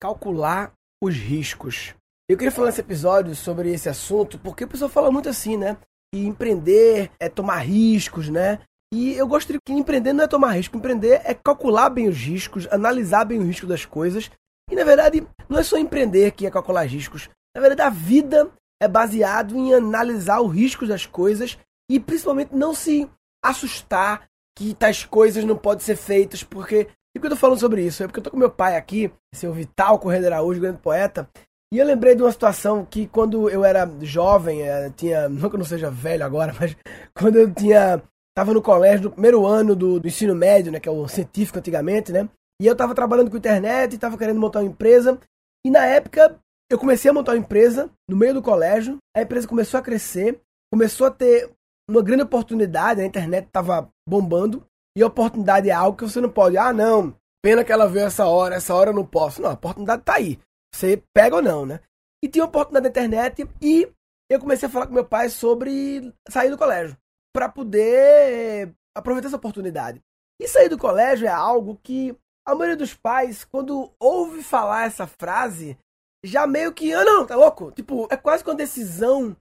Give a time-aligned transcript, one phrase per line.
[0.00, 0.72] calcular
[1.02, 1.94] os riscos.
[2.28, 5.76] Eu queria falar nesse episódio sobre esse assunto porque o pessoal fala muito assim, né?
[6.12, 8.60] Que empreender é tomar riscos, né?
[8.92, 12.66] E eu gostaria que empreender não é tomar risco, empreender é calcular bem os riscos,
[12.70, 14.30] analisar bem o risco das coisas.
[14.70, 17.28] E na verdade, não é só empreender que é calcular riscos.
[17.54, 18.50] Na verdade, a vida
[18.82, 21.58] é baseado em analisar os riscos das coisas
[21.90, 23.08] e principalmente não se
[23.44, 26.88] assustar que tais coisas não podem ser feitas, porque.
[27.16, 28.02] E que eu tô falando sobre isso?
[28.02, 31.28] É porque eu tô com meu pai aqui, seu Vital Correia de Araújo, grande poeta,
[31.72, 35.28] e eu lembrei de uma situação que quando eu era jovem, é, tinha.
[35.30, 36.76] Não que eu não seja velho agora, mas
[37.14, 38.02] quando eu tinha.
[38.36, 40.80] Tava no colégio, no primeiro ano do, do ensino médio, né?
[40.80, 42.28] Que é o científico antigamente, né?
[42.60, 45.18] E eu tava trabalhando com internet, tava querendo montar uma empresa.
[45.64, 46.38] E na época
[46.70, 48.98] eu comecei a montar uma empresa no meio do colégio.
[49.16, 50.40] A empresa começou a crescer,
[50.72, 51.50] começou a ter
[51.88, 53.00] uma grande oportunidade.
[53.00, 54.64] A internet tava bombando.
[54.96, 56.58] E oportunidade é algo que você não pode.
[56.58, 57.14] Ah, não.
[57.42, 59.40] Pena que ela veio essa hora, essa hora eu não posso.
[59.40, 60.38] Não, a oportunidade tá aí.
[60.74, 61.80] Você pega ou não, né?
[62.22, 63.90] E tinha oportunidade na internet e
[64.30, 66.96] eu comecei a falar com meu pai sobre sair do colégio.
[67.32, 70.02] para poder aproveitar essa oportunidade.
[70.40, 75.06] E sair do colégio é algo que a maioria dos pais, quando ouve falar essa
[75.06, 75.78] frase,
[76.24, 77.70] já meio que, ah, não, tá louco?
[77.72, 79.36] Tipo, é quase uma decisão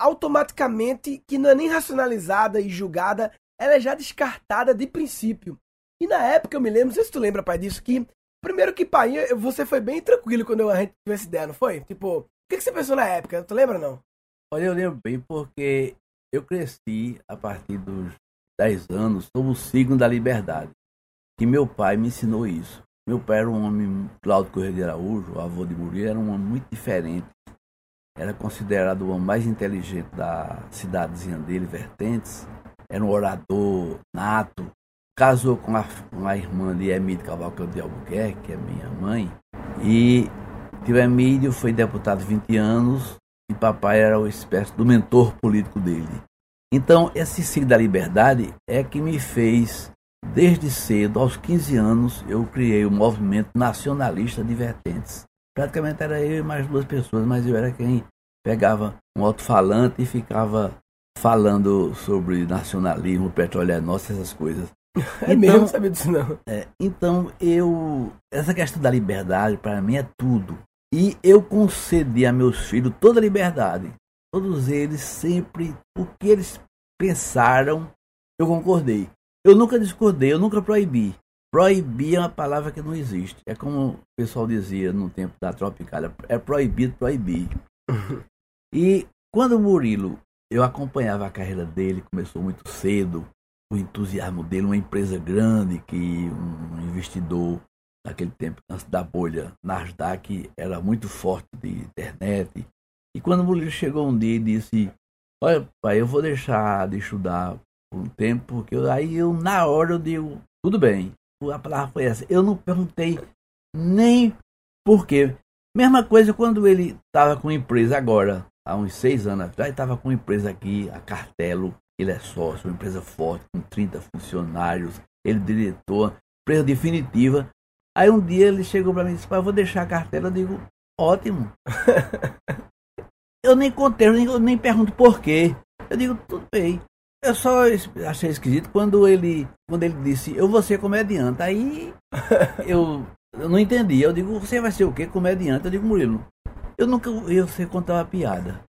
[0.00, 3.32] automaticamente que não é nem racionalizada e julgada,
[3.64, 5.58] ela é já descartada de princípio.
[6.00, 8.06] E na época eu me lembro, não sei se tu lembra, pai, disso, que
[8.42, 11.80] primeiro que pai, você foi bem tranquilo quando a gente teve essa ideia, não foi?
[11.80, 13.42] Tipo, o que, que você pensou na época?
[13.42, 14.00] Tu lembra não?
[14.52, 15.96] Olha, eu lembro bem porque
[16.32, 18.12] eu cresci a partir dos
[18.60, 20.70] 10 anos sob o signo da liberdade
[21.38, 22.82] que meu pai me ensinou isso.
[23.08, 26.46] Meu pai era um homem, Cláudio Correia de Araújo, avô de Murilo, era um homem
[26.46, 27.26] muito diferente.
[28.16, 32.46] Era considerado o homem mais inteligente da cidadezinha dele, Vertentes.
[32.94, 34.70] Era um orador nato.
[35.16, 39.32] Casou com a, com a irmã de Emílio Cavalcante de Albuquerque, que é minha mãe.
[39.82, 40.30] E
[40.84, 43.16] tio Emílio foi deputado 20 anos
[43.50, 46.22] e papai era uma espécie do mentor político dele.
[46.72, 49.92] Então, esse signo da liberdade é que me fez
[50.32, 55.24] Desde cedo, aos 15 anos, eu criei o movimento nacionalista de vertentes.
[55.54, 58.02] Praticamente era eu e mais duas pessoas, mas eu era quem
[58.44, 60.74] pegava um alto-falante e ficava
[61.18, 64.68] falando sobre nacionalismo, petróleo é nosso, essas coisas.
[65.22, 66.38] É então, mesmo, não sabia disso não.
[66.48, 70.56] É, então eu, essa questão da liberdade para mim é tudo.
[70.94, 73.92] E eu concedi a meus filhos toda a liberdade.
[74.32, 76.60] Todos eles sempre, o que eles
[76.96, 77.90] pensaram,
[78.38, 79.10] eu concordei.
[79.44, 81.14] Eu nunca discordei, eu nunca proibi.
[81.52, 83.40] Proibir é uma palavra que não existe.
[83.46, 87.48] É como o pessoal dizia no tempo da Tropicália, é proibido proibir.
[88.74, 90.18] e quando o Murilo,
[90.54, 93.26] eu acompanhava a carreira dele, começou muito cedo,
[93.72, 97.60] o entusiasmo dele, uma empresa grande que um investidor
[98.06, 102.64] naquele tempo, antes da bolha Nasdaq, era muito forte de internet.
[103.16, 104.92] E quando o Murilo chegou um dia e disse,
[105.42, 107.58] olha pai, eu vou deixar de estudar
[107.90, 111.12] por um tempo, porque eu, aí eu, na hora, eu digo, tudo bem.
[111.52, 112.24] A palavra foi essa.
[112.28, 113.18] Eu não perguntei
[113.74, 114.36] nem
[114.86, 115.36] por quê.
[115.76, 120.10] Mesma coisa quando ele estava com empresa agora, há uns seis anos atrás, estava com
[120.10, 125.42] empresa aqui, a Cartelo, ele é sócio, uma empresa forte, com 30 funcionários, ele é
[125.42, 127.48] diretor, empresa definitiva.
[127.96, 130.32] Aí um dia ele chegou para mim e disse, eu vou deixar a cartela, eu
[130.32, 130.60] digo,
[131.00, 131.52] ótimo.
[133.44, 135.54] eu nem contei, eu nem, eu nem pergunto por quê.
[135.88, 136.80] Eu digo, tudo bem.
[137.22, 137.62] Eu só
[138.08, 141.40] achei esquisito quando ele, quando ele disse, eu vou ser comediante.
[141.40, 141.94] Aí
[142.66, 143.06] eu,
[143.38, 144.02] eu não entendi.
[144.02, 145.06] Eu digo, você vai ser o quê?
[145.06, 145.64] Comediante?
[145.64, 146.26] Eu digo, Murilo,
[146.76, 148.60] eu nunca eu sei contar uma piada.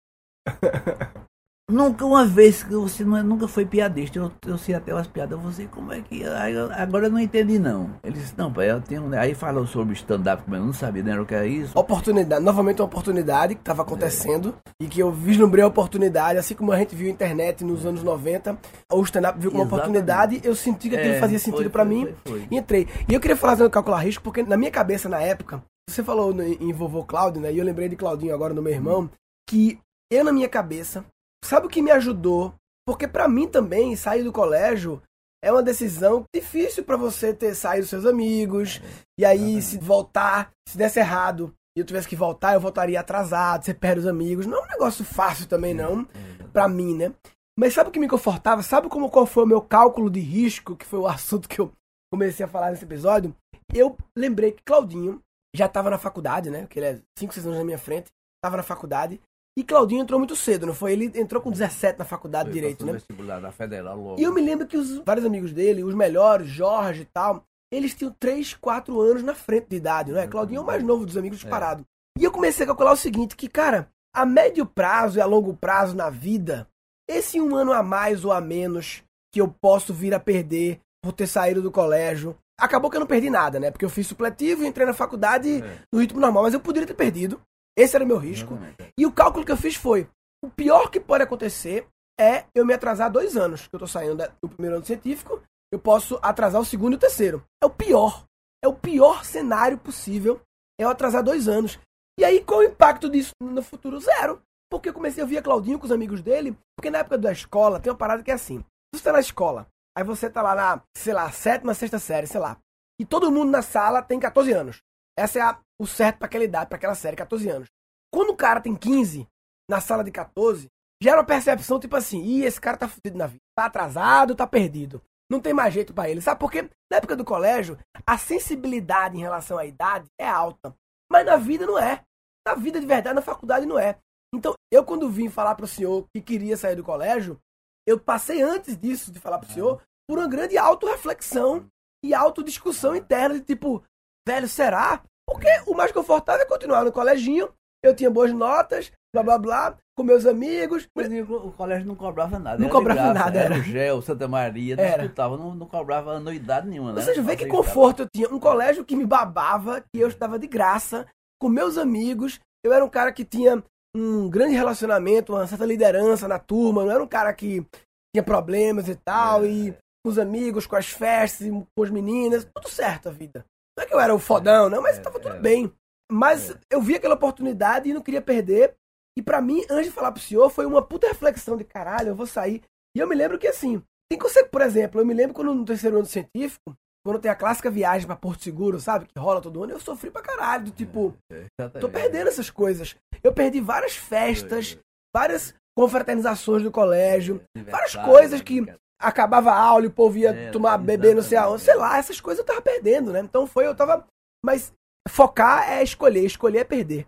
[1.67, 5.07] Nunca uma vez que você não, é, nunca foi piadista, eu, eu sei até umas
[5.07, 6.23] piadas, você como é que.
[6.23, 7.89] agora eu não entendi não.
[8.03, 9.11] Ele disse, não, pai, eu tenho.
[9.17, 11.19] Aí falou sobre stand-up, mas eu não sabia, né?
[11.19, 11.71] O que era isso.
[11.75, 14.83] Oportunidade, novamente uma oportunidade que estava acontecendo é.
[14.83, 18.03] e que eu vislumbrei a oportunidade, assim como a gente viu a internet nos anos
[18.03, 18.55] 90,
[18.93, 22.13] o stand-up viu como uma oportunidade, eu senti que aquilo é, fazia sentido para mim
[22.27, 22.47] foi, foi.
[22.51, 22.87] e entrei.
[23.09, 26.33] E eu queria falar sobre calcular risco, porque na minha cabeça, na época, você falou
[26.41, 27.53] em vovô Cláudio, né?
[27.53, 29.09] E eu lembrei de Claudinho agora no meu irmão,
[29.47, 29.79] que
[30.11, 31.05] eu na minha cabeça
[31.45, 32.55] Sabe o que me ajudou?
[32.87, 34.99] Porque para mim também, sair do colégio
[35.43, 38.81] é uma decisão difícil para você ter saído dos seus amigos.
[39.15, 43.63] E aí, se voltar, se desse errado e eu tivesse que voltar, eu voltaria atrasado,
[43.63, 44.47] você perde os amigos.
[44.47, 46.07] Não é um negócio fácil também, não,
[46.51, 47.13] para mim, né?
[47.55, 48.63] Mas sabe o que me confortava?
[48.63, 51.71] Sabe como qual foi o meu cálculo de risco, que foi o assunto que eu
[52.11, 53.35] comecei a falar nesse episódio?
[53.71, 55.21] Eu lembrei que Claudinho
[55.55, 56.67] já estava na faculdade, né?
[56.69, 59.19] Que ele é 5, 6 anos na minha frente, estava na faculdade.
[59.57, 60.91] E Claudinho entrou muito cedo, não foi?
[60.91, 62.93] Ele entrou com 17 na faculdade de Direito, né?
[62.93, 64.19] Vestibular da Federal logo.
[64.19, 67.93] E eu me lembro que os vários amigos dele, os melhores, Jorge e tal, eles
[67.93, 70.27] tinham 3, 4 anos na frente de idade, não é?
[70.27, 71.85] Claudinho é o mais novo dos amigos disparado.
[72.19, 75.53] E eu comecei a calcular o seguinte, que, cara, a médio prazo e a longo
[75.53, 76.67] prazo na vida,
[77.09, 79.03] esse um ano a mais ou a menos
[79.33, 83.07] que eu posso vir a perder por ter saído do colégio, acabou que eu não
[83.07, 83.71] perdi nada, né?
[83.71, 85.79] Porque eu fiz supletivo e entrei na faculdade é.
[85.91, 87.41] no ritmo normal, mas eu poderia ter perdido.
[87.77, 88.57] Esse era o meu risco.
[88.97, 90.07] E o cálculo que eu fiz foi:
[90.43, 91.87] o pior que pode acontecer
[92.19, 95.41] é eu me atrasar dois anos, que eu tô saindo do primeiro ano científico,
[95.71, 97.43] eu posso atrasar o segundo e o terceiro.
[97.61, 98.25] É o pior.
[98.63, 100.41] É o pior cenário possível.
[100.79, 101.79] É eu atrasar dois anos.
[102.17, 103.99] E aí, qual o impacto disso no futuro?
[103.99, 104.41] Zero.
[104.71, 107.79] Porque eu comecei a ouvir Claudinho com os amigos dele, porque na época da escola
[107.79, 108.63] tem uma parada que é assim.
[108.93, 112.39] Você tá na escola, aí você tá lá na, sei lá, sétima, sexta série, sei
[112.39, 112.57] lá.
[112.99, 114.81] E todo mundo na sala tem 14 anos.
[115.17, 117.67] Essa é a, o certo para aquela idade, para aquela série, 14 anos.
[118.13, 119.27] Quando o cara tem 15,
[119.69, 120.67] na sala de 14,
[121.01, 123.41] gera uma percepção tipo assim, ih, esse cara tá fudido na vida.
[123.57, 125.01] Tá atrasado, tá perdido.
[125.29, 126.21] Não tem mais jeito para ele.
[126.21, 126.69] Sabe por quê?
[126.91, 130.75] Na época do colégio, a sensibilidade em relação à idade é alta.
[131.11, 132.03] Mas na vida não é.
[132.47, 133.97] Na vida de verdade, na faculdade não é.
[134.33, 137.39] Então, eu quando vim falar pro senhor que queria sair do colégio,
[137.87, 141.65] eu passei antes disso de falar pro senhor por uma grande auto-reflexão
[142.03, 143.83] e autodiscussão interna de tipo,
[144.27, 145.01] velho, será?
[145.27, 147.51] Porque o mais confortável é continuar no coleginho,
[147.83, 150.87] eu tinha boas notas, blá blá blá, com meus amigos.
[151.29, 152.61] O colégio não cobrava nada.
[152.61, 153.53] Não cobrava graça, nada, era.
[153.55, 156.91] Era o Gel, Santa Maria, não disputava, não, não cobrava anuidade nenhuma.
[156.91, 156.99] Né?
[156.99, 158.29] Ou seja, vê que conforto eu tinha.
[158.29, 161.07] Um colégio que me babava, que eu estava de graça,
[161.39, 162.39] com meus amigos.
[162.63, 163.63] Eu era um cara que tinha
[163.95, 167.65] um grande relacionamento, uma certa liderança na turma, não era um cara que
[168.13, 169.47] tinha problemas e tal, é.
[169.47, 169.71] e
[170.03, 173.45] com os amigos, com as festas, com as meninas, tudo certo a vida.
[173.77, 175.39] Não é que eu era o fodão, não, mas é, tudo é.
[175.39, 175.71] bem.
[176.11, 176.59] Mas é.
[176.69, 178.75] eu vi aquela oportunidade e não queria perder.
[179.17, 182.15] E para mim, antes de falar pro senhor, foi uma puta reflexão de caralho, eu
[182.15, 182.61] vou sair.
[182.95, 185.65] E eu me lembro que assim, tem que por exemplo, eu me lembro quando no
[185.65, 186.75] terceiro ano científico,
[187.05, 189.05] quando tem a clássica viagem para Porto Seguro, sabe?
[189.05, 190.65] Que rola todo ano, eu sofri pra caralho.
[190.65, 191.45] Do tipo, é,
[191.79, 192.95] tô perdendo essas coisas.
[193.23, 194.75] Eu perdi várias festas,
[195.15, 198.65] várias confraternizações do colégio, várias coisas que
[198.99, 201.61] acabava a aula e o povo ia é, tomar bebê, não sei aonde.
[201.61, 203.19] Sei lá, essas coisas eu tava perdendo, né?
[203.19, 204.07] Então foi, eu tava.
[204.43, 204.73] Mas
[205.07, 207.05] focar é escolher, escolher é perder.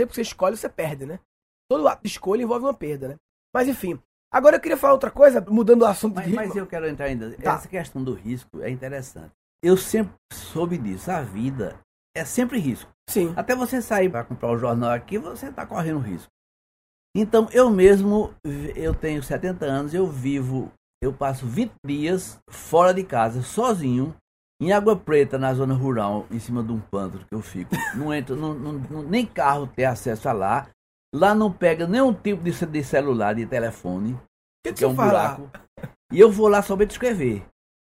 [0.00, 1.18] Sempre que você escolhe, você perde, né?
[1.68, 3.16] Todo ato de escolha envolve uma perda, né?
[3.52, 4.00] Mas enfim.
[4.32, 6.14] Agora eu queria falar outra coisa, mudando o assunto.
[6.14, 7.36] Mas, mas eu quero entrar ainda.
[7.36, 7.54] Tá.
[7.54, 9.32] Essa questão do risco é interessante.
[9.62, 11.10] Eu sempre soube disso.
[11.10, 11.78] A vida
[12.16, 12.90] é sempre risco.
[13.08, 13.32] Sim.
[13.36, 16.28] Até você sair para comprar o jornal aqui, você está correndo risco.
[17.14, 18.32] Então, eu mesmo,
[18.76, 20.70] eu tenho 70 anos, eu vivo,
[21.02, 24.14] eu passo 20 dias fora de casa, sozinho,
[24.62, 27.74] em Água Preta, na zona rural, em cima de um pântano que eu fico.
[27.96, 30.68] Não entro, não, não, nem carro tem acesso a lá.
[31.12, 34.16] Lá não pega nenhum tipo de, de celular, de telefone.
[34.64, 35.50] Que que é um buraco.
[36.12, 37.44] E eu vou lá somente escrever.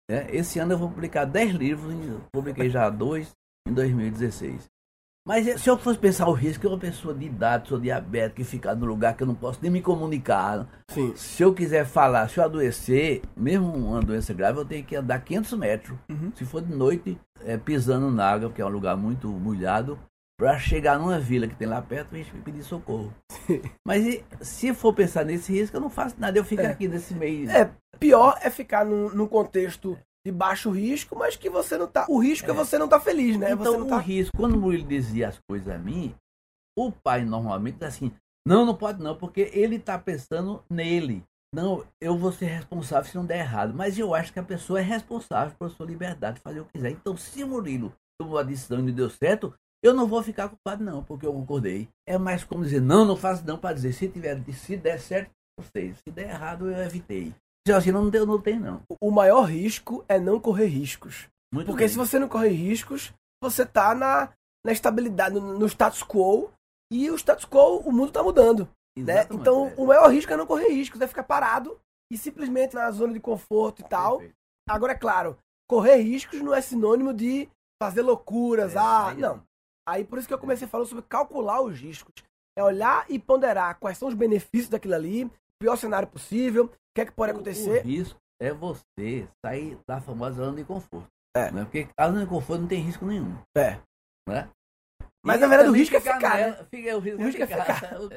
[0.09, 0.27] Né?
[0.31, 1.93] Esse ano eu vou publicar 10 livros,
[2.33, 3.31] publiquei já dois
[3.67, 4.67] em 2016.
[5.27, 8.41] Mas eh, se eu fosse pensar o risco, eu uma pessoa de idade, sou diabético,
[8.41, 10.67] e ficar no lugar que eu não posso nem me comunicar.
[10.89, 11.13] Sim.
[11.15, 15.19] Se eu quiser falar, se eu adoecer, mesmo uma doença grave, eu tenho que andar
[15.19, 15.97] 500 metros.
[16.09, 16.31] Uhum.
[16.33, 19.99] Se for de noite, é, pisando na água, porque é um lugar muito molhado,
[20.39, 23.13] para chegar numa vila que tem lá perto e pedir socorro.
[23.85, 26.67] Mas se for pensar nesse risco, eu não faço nada, eu fico é.
[26.67, 27.51] aqui nesse meio.
[27.51, 32.05] É, pior é ficar num, num, contexto de baixo risco, mas que você não tá.
[32.09, 33.51] O risco é, é você não tá feliz, né?
[33.51, 33.97] Então, você não o tá...
[33.97, 36.15] risco, quando o Murilo dizia as coisas a mim,
[36.77, 38.11] o pai normalmente assim:
[38.47, 41.23] não, não pode não, porque ele tá pensando nele.
[41.53, 43.73] Não, eu vou ser responsável se não der errado.
[43.73, 46.73] Mas eu acho que a pessoa é responsável por sua liberdade de fazer o que
[46.73, 46.91] quiser.
[46.91, 50.49] Então, se o Murilo tomou a decisão e não deu certo, eu não vou ficar
[50.49, 51.89] culpado, não, porque eu concordei.
[52.07, 55.31] É mais como dizer, não, não faço não, para dizer, se tiver, se der certo,
[55.57, 55.93] eu sei.
[55.93, 57.33] Se der errado, eu evitei.
[57.67, 58.81] Assim, não, deu, não tem, não.
[58.99, 61.27] O maior risco é não correr riscos.
[61.53, 61.89] Muito porque bem.
[61.89, 64.29] se você não correr riscos, você tá na,
[64.65, 66.51] na estabilidade, no, no status quo.
[66.91, 68.67] E o status quo, o mundo tá mudando.
[68.97, 69.27] Né?
[69.31, 69.73] Então, é.
[69.77, 71.79] o maior risco é não correr riscos, é ficar parado
[72.11, 74.17] e simplesmente na zona de conforto e tal.
[74.17, 74.35] Perfeito.
[74.67, 75.37] Agora, é claro,
[75.67, 77.47] correr riscos não é sinônimo de
[77.81, 78.75] fazer loucuras.
[78.75, 79.43] É, ah, não.
[79.87, 82.13] Aí por isso que eu comecei falando sobre calcular os riscos.
[82.57, 86.69] É olhar e ponderar quais são os benefícios daquilo ali, o pior cenário possível,
[86.99, 87.81] que é que pode acontecer.
[87.81, 91.07] O risco é você sair da famosa zona de conforto.
[91.35, 91.51] É.
[91.51, 91.63] Né?
[91.63, 93.37] Porque a zona de conforto não tem risco nenhum.
[93.55, 93.79] É.
[94.27, 94.49] Né?
[95.25, 96.37] Mas e na verdade o risco é ficar.
[96.37, 96.67] Nela, né?
[96.69, 97.99] fica, o risco, o risco é ficar.
[97.99, 98.09] Ou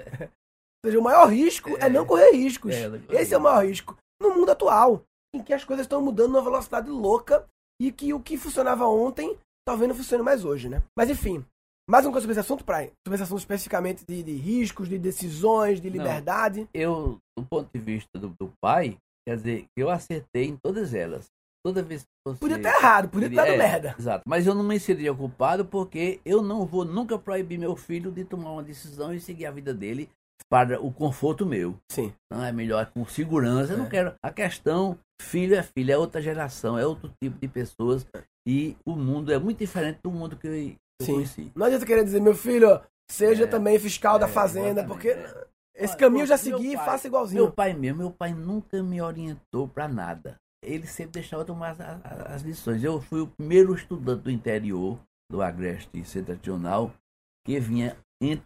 [0.86, 2.74] seja, o maior risco é, é não correr riscos.
[2.74, 3.96] É, Esse é o maior risco.
[4.20, 7.46] No mundo atual, em que as coisas estão mudando numa velocidade louca
[7.80, 10.82] e que o que funcionava ontem talvez não funcione mais hoje, né?
[10.96, 11.44] Mas enfim,
[11.92, 12.90] mais uma coisa sobre esse assunto, Praia?
[13.06, 16.60] Sobre esse assunto especificamente de, de riscos, de decisões, de liberdade?
[16.60, 18.96] Não, eu, do ponto de vista do, do pai,
[19.28, 21.26] quer dizer, eu acertei em todas elas.
[21.62, 22.38] toda vez que você.
[22.40, 23.94] Podia estar errado, podia estar é, dando merda.
[23.98, 24.22] Exato.
[24.26, 28.24] Mas eu não me seria culpado porque eu não vou nunca proibir meu filho de
[28.24, 30.08] tomar uma decisão e seguir a vida dele
[30.50, 31.76] para o conforto meu.
[31.90, 32.10] Sim.
[32.24, 33.74] Então é melhor com segurança.
[33.74, 33.90] Eu não É.
[33.90, 34.14] quero.
[34.24, 38.06] A questão, filho é filho, é outra geração, é outro tipo de pessoas.
[38.48, 41.14] E o mundo é muito diferente do mundo que eu, Sim.
[41.14, 41.52] conheci.
[41.54, 42.80] Não adianta querer dizer, meu filho,
[43.10, 45.46] seja É, também fiscal da é, fazenda, exatamente, porque é.
[45.74, 47.42] esse Olha, caminho eu já segui e pai- faça igualzinho.
[47.42, 50.36] Meu pai mesmo, meu pai nunca me orientou para nada.
[50.64, 51.80] Ele sempre deixava tomar as,
[52.34, 52.84] as- lições.
[52.84, 54.98] Eu fui o primeiro estudante do interior
[55.30, 56.92] do Agreste Setentrional
[57.44, 57.96] que vinha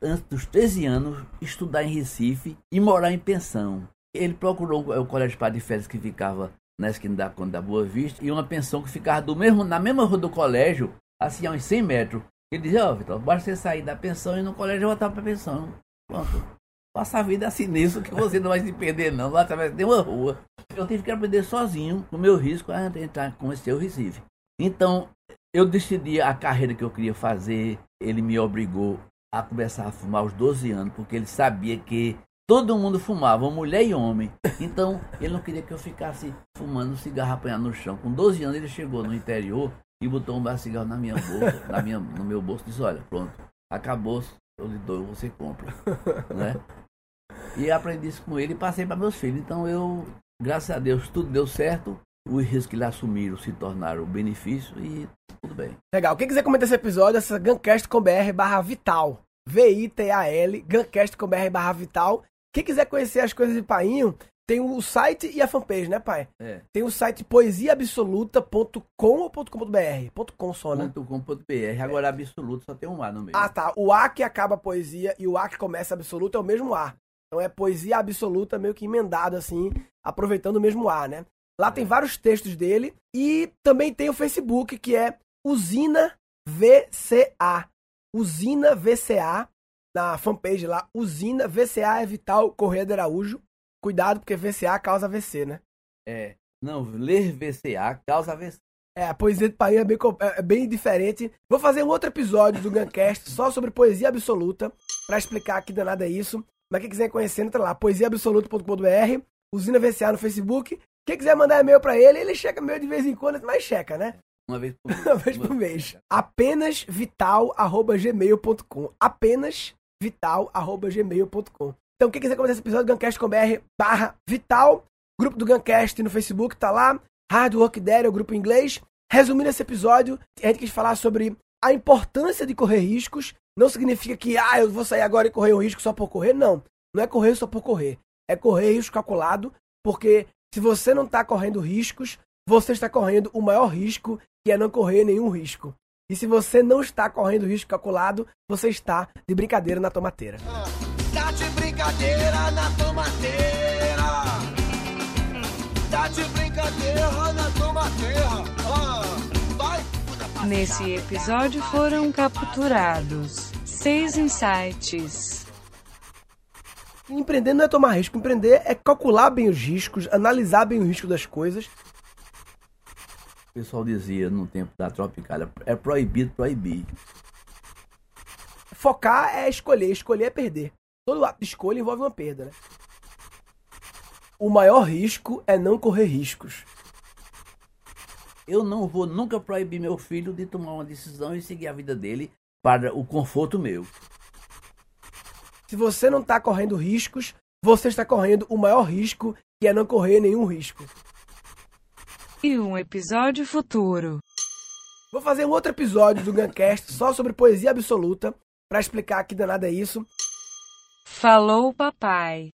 [0.01, 3.87] antes dos 13 anos estudar em Recife e morar em pensão.
[4.15, 6.51] Ele procurou o colégio Padre Félix que ficava
[6.81, 9.79] na esquina da Conde da Boa Vista e uma pensão que ficava do mesmo, na
[9.79, 12.23] mesma rua do colégio, assim a uns 100 metros.
[12.53, 15.25] Ele dizia, ó, Vitor, basta você sair da pensão e no colégio voltar para a
[15.25, 15.73] pensão.
[16.09, 16.57] Pronto.
[16.95, 19.85] Passa a vida assim nisso que você não vai se perder não, vai através de
[19.85, 20.39] uma rua.
[20.75, 24.23] Eu tive que aprender sozinho, com meu risco, a entrar conhecer o Recife.
[24.59, 25.09] Então,
[25.55, 27.79] eu decidi a carreira que eu queria fazer.
[28.01, 28.99] Ele me obrigou
[29.35, 32.17] a começar a fumar aos 12 anos, porque ele sabia que
[32.49, 34.33] todo mundo fumava, mulher e homem.
[34.59, 37.97] Então, ele não queria que eu ficasse fumando cigarro apanhado no chão.
[37.99, 39.71] Com 12 anos, ele chegou no interior
[40.03, 43.03] e botou um de cigarro na minha bolsa, na minha, no meu bolso disse, olha,
[43.09, 43.33] pronto,
[43.71, 44.23] acabou,
[44.59, 45.73] eu lhe dou, você compra.
[46.35, 46.55] né?
[47.57, 49.41] E aprendi isso com ele e passei para meus filhos.
[49.41, 50.05] Então eu,
[50.41, 51.99] graças a Deus, tudo deu certo.
[52.29, 55.09] Os riscos que ele assumiram se tornaram benefício e
[55.41, 55.77] tudo bem.
[55.95, 56.17] Legal.
[56.17, 59.23] Quem quiser comentar esse episódio, essa Guncast com BR barra Vital.
[59.49, 62.25] V-I-T-A-L, Guncast com BR barra Vital.
[62.53, 66.29] Quem quiser conhecer as coisas de Painho, tem o site e a fanpage, né, pai?
[66.41, 66.61] É.
[66.73, 70.25] Tem o site poesiaabsoluta.com ou .com.br?
[70.37, 70.93] .com só, né?
[70.95, 71.83] .com.br.
[71.83, 73.37] Agora absoluto só tem um A no meio.
[73.37, 73.73] Ah, tá.
[73.77, 76.95] O A que acaba poesia e o A que começa absoluto é o mesmo A.
[77.27, 79.73] Então é poesia absoluta meio que emendado assim,
[80.05, 81.27] aproveitando o mesmo A, né?
[81.61, 86.15] Lá tem vários textos dele e também tem o Facebook que é Usina
[86.49, 87.69] VCA.
[88.15, 89.49] Usina VCA
[89.97, 90.89] na fanpage lá.
[90.95, 93.41] Usina VCA é Vital Correia de Araújo.
[93.83, 95.61] Cuidado porque VCA causa AVC, né?
[96.09, 96.37] É.
[96.63, 98.59] Não, ler VCA causa AVC.
[98.99, 101.31] É, a poesia de Painho é bem, co- é bem diferente.
[101.51, 104.73] Vou fazer um outro episódio do Guncast só sobre poesia absoluta,
[105.07, 106.43] pra explicar que danada é isso.
[106.73, 109.23] Mas quem quiser conhecer, entra lá, poesiaabsoluta.com.br,
[109.55, 110.81] usina VCA no Facebook.
[111.07, 113.99] Quem quiser mandar e-mail pra ele, ele checa e-mail de vez em quando, mas checa,
[113.99, 114.15] né?
[114.49, 115.07] Uma vez por mês.
[115.07, 115.97] Uma vez por mês.
[116.11, 118.91] Apenas vital.gmail.com.
[118.99, 121.75] Apenas vital.gmail.com.
[121.97, 124.85] Então, quem quiser comentar esse episódio, Guncast com BR barra Vital.
[125.19, 127.01] Grupo do Guncast no Facebook tá lá.
[127.33, 128.83] Hard Work Daddy é o grupo em inglês.
[129.11, 131.35] Resumindo esse episódio, a gente quis falar sobre
[131.65, 133.35] a importância de correr riscos.
[133.59, 136.35] Não significa que, ah, eu vou sair agora e correr um risco só por correr.
[136.35, 136.63] Não.
[136.95, 137.99] Não é correr só por correr.
[138.29, 143.41] É correr risco calculado, porque se você não está correndo riscos, você está correndo o
[143.41, 145.75] maior risco, que é não correr nenhum risco.
[146.11, 150.39] E se você não está correndo risco calculado, você está de brincadeira na tomateira.
[151.15, 154.03] Tá de brincadeira na tomateira.
[155.89, 158.29] Tá de brincadeira na tomateira.
[158.67, 159.03] Ah,
[159.57, 160.47] vai.
[160.49, 165.47] Nesse episódio foram capturados seis insights.
[167.09, 171.07] Empreender não é tomar risco, empreender é calcular bem os riscos, analisar bem o risco
[171.07, 171.67] das coisas.
[173.51, 176.85] O pessoal dizia no tempo da Tropicália, é proibido proibir.
[178.73, 180.73] Focar é escolher, escolher é perder.
[181.07, 182.51] Todo ato de escolha envolve uma perda, né?
[184.41, 186.65] O maior risco é não correr riscos.
[188.47, 191.95] Eu não vou nunca proibir meu filho de tomar uma decisão e seguir a vida
[191.95, 193.87] dele para o conforto meu.
[195.69, 199.87] Se você não está correndo riscos, você está correndo o maior risco, que é não
[199.87, 200.85] correr nenhum risco.
[202.43, 204.19] E um episódio futuro.
[205.13, 208.35] Vou fazer um outro episódio do Guncast só sobre poesia absoluta,
[208.69, 210.05] pra explicar que danada é isso.
[211.21, 212.53] Falou, papai.